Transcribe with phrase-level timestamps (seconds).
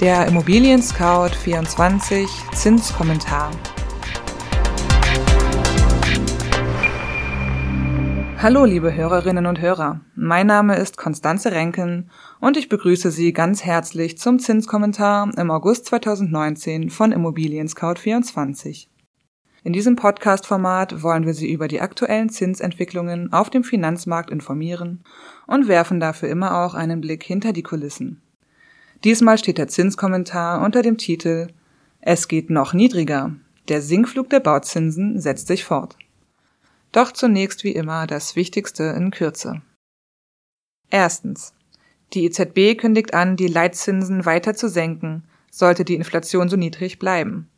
[0.00, 3.50] Der Immobilien Scout 24 Zinskommentar.
[8.36, 12.10] Hallo liebe Hörerinnen und Hörer, mein Name ist Konstanze Renken
[12.40, 18.90] und ich begrüße Sie ganz herzlich zum Zinskommentar im August 2019 von Immobilien Scout 24.
[19.64, 25.04] In diesem Podcast-Format wollen wir Sie über die aktuellen Zinsentwicklungen auf dem Finanzmarkt informieren
[25.46, 28.20] und werfen dafür immer auch einen Blick hinter die Kulissen.
[29.04, 31.48] Diesmal steht der Zinskommentar unter dem Titel
[32.00, 33.34] Es geht noch niedriger.
[33.68, 35.96] Der Sinkflug der Bauzinsen setzt sich fort.
[36.92, 39.62] Doch zunächst wie immer das Wichtigste in Kürze.
[40.90, 41.52] Erstens.
[42.12, 47.50] Die EZB kündigt an, die Leitzinsen weiter zu senken, sollte die Inflation so niedrig bleiben.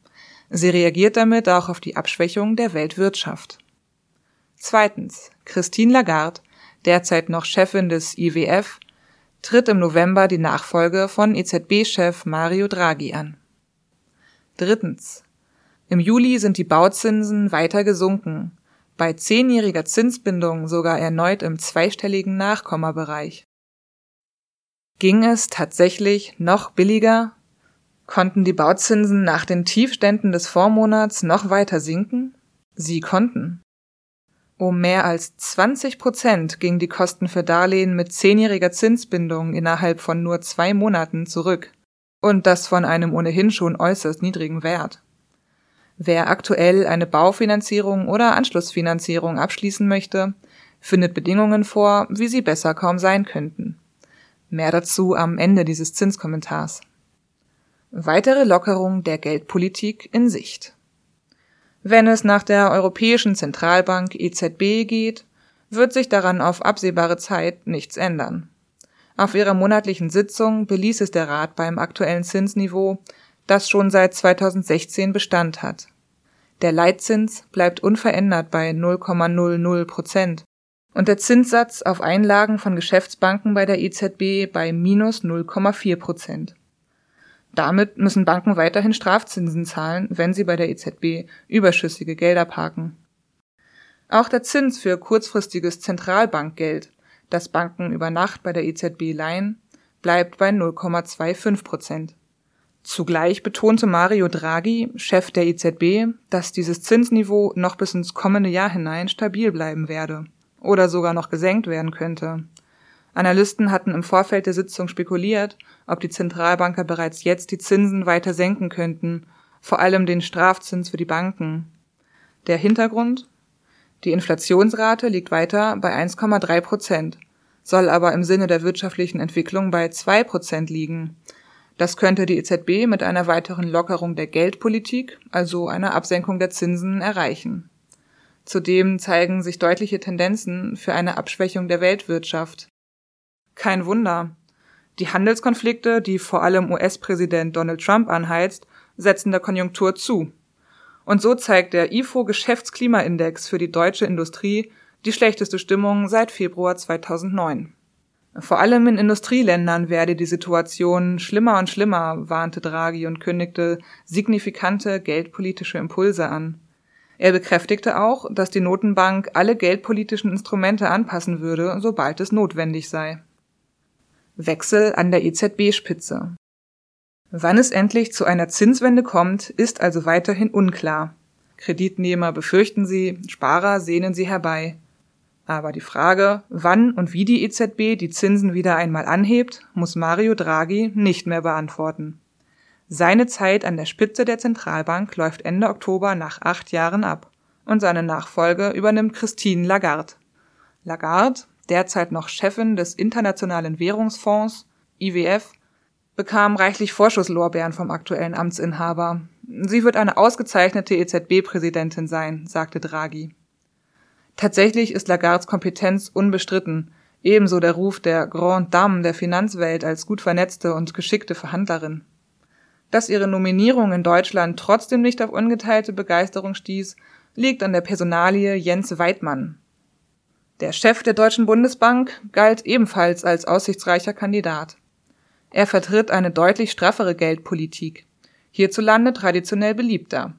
[0.50, 3.58] Sie reagiert damit auch auf die Abschwächung der Weltwirtschaft.
[4.56, 5.30] Zweitens.
[5.44, 6.40] Christine Lagarde,
[6.84, 8.80] derzeit noch Chefin des IWF,
[9.42, 13.36] tritt im November die Nachfolge von EZB-Chef Mario Draghi an.
[14.56, 15.22] Drittens.
[15.88, 18.58] Im Juli sind die Bauzinsen weiter gesunken,
[18.96, 23.44] bei zehnjähriger Zinsbindung sogar erneut im zweistelligen Nachkommabereich.
[24.98, 27.32] Ging es tatsächlich noch billiger
[28.08, 32.34] Konnten die Bauzinsen nach den Tiefständen des Vormonats noch weiter sinken?
[32.74, 33.60] Sie konnten.
[34.58, 40.24] Um mehr als 20 Prozent gingen die Kosten für Darlehen mit zehnjähriger Zinsbindung innerhalb von
[40.24, 41.70] nur zwei Monaten zurück.
[42.20, 45.00] Und das von einem ohnehin schon äußerst niedrigen Wert.
[45.96, 50.34] Wer aktuell eine Baufinanzierung oder Anschlussfinanzierung abschließen möchte,
[50.80, 53.78] findet Bedingungen vor, wie sie besser kaum sein könnten.
[54.50, 56.80] Mehr dazu am Ende dieses Zinskommentars.
[57.92, 60.74] Weitere Lockerung der Geldpolitik in Sicht.
[61.90, 65.24] Wenn es nach der Europäischen Zentralbank EZB geht,
[65.70, 68.50] wird sich daran auf absehbare Zeit nichts ändern.
[69.16, 72.98] Auf ihrer monatlichen Sitzung beließ es der Rat beim aktuellen Zinsniveau,
[73.46, 75.88] das schon seit 2016 Bestand hat.
[76.60, 80.44] Der Leitzins bleibt unverändert bei 0,00 Prozent
[80.92, 86.54] und der Zinssatz auf Einlagen von Geschäftsbanken bei der EZB bei minus 0,4 Prozent.
[87.58, 92.96] Damit müssen Banken weiterhin Strafzinsen zahlen, wenn sie bei der EZB überschüssige Gelder parken.
[94.08, 96.92] Auch der Zins für kurzfristiges Zentralbankgeld,
[97.30, 99.60] das Banken über Nacht bei der EZB leihen,
[100.02, 102.14] bleibt bei 0,25 Prozent.
[102.84, 108.70] Zugleich betonte Mario Draghi, Chef der EZB, dass dieses Zinsniveau noch bis ins kommende Jahr
[108.70, 110.26] hinein stabil bleiben werde
[110.60, 112.44] oder sogar noch gesenkt werden könnte.
[113.14, 118.34] Analysten hatten im Vorfeld der Sitzung spekuliert, ob die Zentralbanker bereits jetzt die Zinsen weiter
[118.34, 119.26] senken könnten,
[119.60, 121.66] vor allem den Strafzins für die Banken.
[122.46, 123.28] Der Hintergrund?
[124.04, 127.18] Die Inflationsrate liegt weiter bei 1,3 Prozent,
[127.64, 131.16] soll aber im Sinne der wirtschaftlichen Entwicklung bei 2 Prozent liegen.
[131.76, 137.00] Das könnte die EZB mit einer weiteren Lockerung der Geldpolitik, also einer Absenkung der Zinsen,
[137.00, 137.70] erreichen.
[138.44, 142.68] Zudem zeigen sich deutliche Tendenzen für eine Abschwächung der Weltwirtschaft.
[143.58, 144.30] Kein Wunder.
[145.00, 150.30] Die Handelskonflikte, die vor allem US-Präsident Donald Trump anheizt, setzen der Konjunktur zu.
[151.04, 154.70] Und so zeigt der IFO Geschäftsklimaindex für die deutsche Industrie
[155.04, 157.72] die schlechteste Stimmung seit Februar 2009.
[158.38, 165.00] Vor allem in Industrieländern werde die Situation schlimmer und schlimmer, warnte Draghi und kündigte signifikante
[165.00, 166.60] geldpolitische Impulse an.
[167.16, 173.20] Er bekräftigte auch, dass die Notenbank alle geldpolitischen Instrumente anpassen würde, sobald es notwendig sei.
[174.38, 176.36] Wechsel an der EZB-Spitze.
[177.30, 181.14] Wann es endlich zu einer Zinswende kommt, ist also weiterhin unklar.
[181.56, 184.76] Kreditnehmer befürchten sie, Sparer sehnen sie herbei.
[185.44, 190.34] Aber die Frage, wann und wie die EZB die Zinsen wieder einmal anhebt, muss Mario
[190.34, 192.20] Draghi nicht mehr beantworten.
[192.88, 197.30] Seine Zeit an der Spitze der Zentralbank läuft Ende Oktober nach acht Jahren ab
[197.64, 200.14] und seine Nachfolge übernimmt Christine Lagarde.
[200.84, 204.66] Lagarde, derzeit noch Chefin des Internationalen Währungsfonds
[204.98, 205.52] IWF,
[206.16, 209.20] bekam reichlich Vorschusslorbeeren vom aktuellen Amtsinhaber.
[209.46, 213.34] Sie wird eine ausgezeichnete EZB-Präsidentin sein, sagte Draghi.
[214.36, 216.92] Tatsächlich ist Lagards Kompetenz unbestritten,
[217.22, 222.04] ebenso der Ruf der Grande Dame der Finanzwelt als gut vernetzte und geschickte Verhandlerin.
[222.90, 226.96] Dass ihre Nominierung in Deutschland trotzdem nicht auf ungeteilte Begeisterung stieß,
[227.34, 229.58] liegt an der Personalie Jens Weidmann.
[230.60, 234.76] Der Chef der Deutschen Bundesbank galt ebenfalls als aussichtsreicher Kandidat.
[235.50, 238.06] Er vertritt eine deutlich straffere Geldpolitik,
[238.50, 240.34] hierzulande traditionell beliebter.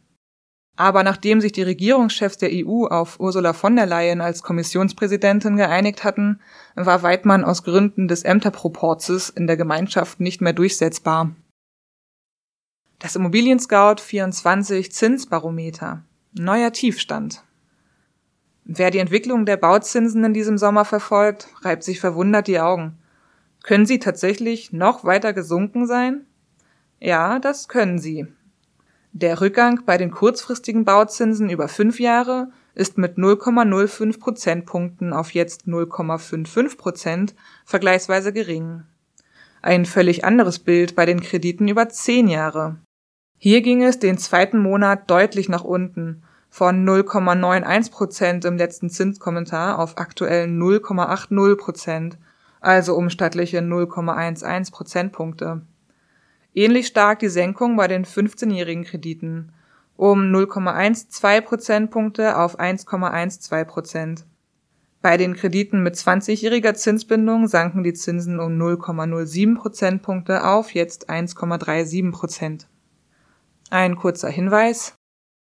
[0.75, 6.03] Aber nachdem sich die Regierungschefs der EU auf Ursula von der Leyen als Kommissionspräsidentin geeinigt
[6.03, 6.39] hatten,
[6.75, 11.35] war Weidmann aus Gründen des Ämterproporzes in der Gemeinschaft nicht mehr durchsetzbar.
[12.99, 16.03] Das Immobilien Scout 24 Zinsbarometer.
[16.33, 17.43] Neuer Tiefstand.
[18.71, 22.99] Wer die Entwicklung der Bauzinsen in diesem Sommer verfolgt, reibt sich verwundert die Augen.
[23.63, 26.27] Können sie tatsächlich noch weiter gesunken sein?
[26.99, 28.27] Ja, das können sie.
[29.11, 35.65] Der Rückgang bei den kurzfristigen Bauzinsen über fünf Jahre ist mit 0,05 Prozentpunkten auf jetzt
[35.65, 38.83] 0,55 Prozent vergleichsweise gering.
[39.63, 42.77] Ein völlig anderes Bild bei den Krediten über zehn Jahre.
[43.39, 49.79] Hier ging es den zweiten Monat deutlich nach unten, von 0,91 Prozent im letzten Zinskommentar
[49.79, 52.17] auf aktuell 0,80 Prozent,
[52.59, 55.61] also um stattliche 0,11 Prozentpunkte.
[56.53, 59.53] Ähnlich stark die Senkung bei den 15-jährigen Krediten
[59.95, 64.25] um 0,12 Prozentpunkte auf 1,12 Prozent.
[65.01, 72.11] Bei den Krediten mit 20-jähriger Zinsbindung sanken die Zinsen um 0,07 Prozentpunkte auf jetzt 1,37
[72.11, 72.67] Prozent.
[73.69, 74.98] Ein kurzer Hinweis.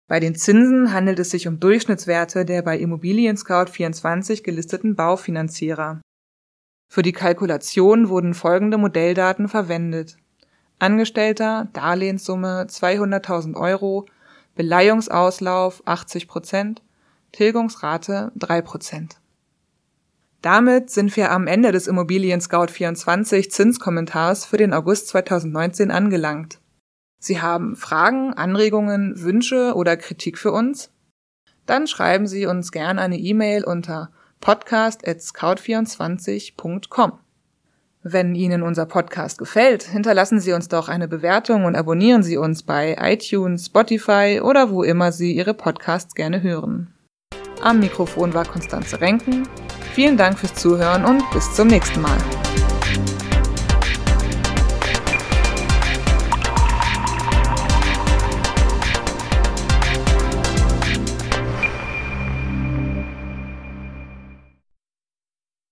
[0.08, 6.00] Bei den Zinsen handelt es sich um Durchschnittswerte der bei Immobilien Scout 24 gelisteten Baufinanzierer.
[6.90, 10.16] Für die Kalkulation wurden folgende Modelldaten verwendet.
[10.78, 14.06] Angestellter, Darlehenssumme 200.000 Euro,
[14.54, 16.82] Beleihungsauslauf 80 Prozent,
[17.32, 19.20] Tilgungsrate 3 Prozent.
[20.40, 26.60] Damit sind wir am Ende des Immobilien Scout 24 Zinskommentars für den August 2019 angelangt.
[27.18, 30.90] Sie haben Fragen, Anregungen, Wünsche oder Kritik für uns?
[31.66, 34.10] Dann schreiben Sie uns gerne eine E-Mail unter
[34.40, 37.12] podcast@scout24.com.
[38.04, 42.62] Wenn Ihnen unser Podcast gefällt, hinterlassen Sie uns doch eine Bewertung und abonnieren Sie uns
[42.62, 46.94] bei iTunes, Spotify oder wo immer Sie Ihre Podcasts gerne hören.
[47.60, 49.48] Am Mikrofon war Konstanze Renken.
[49.94, 52.18] Vielen Dank fürs Zuhören und bis zum nächsten Mal.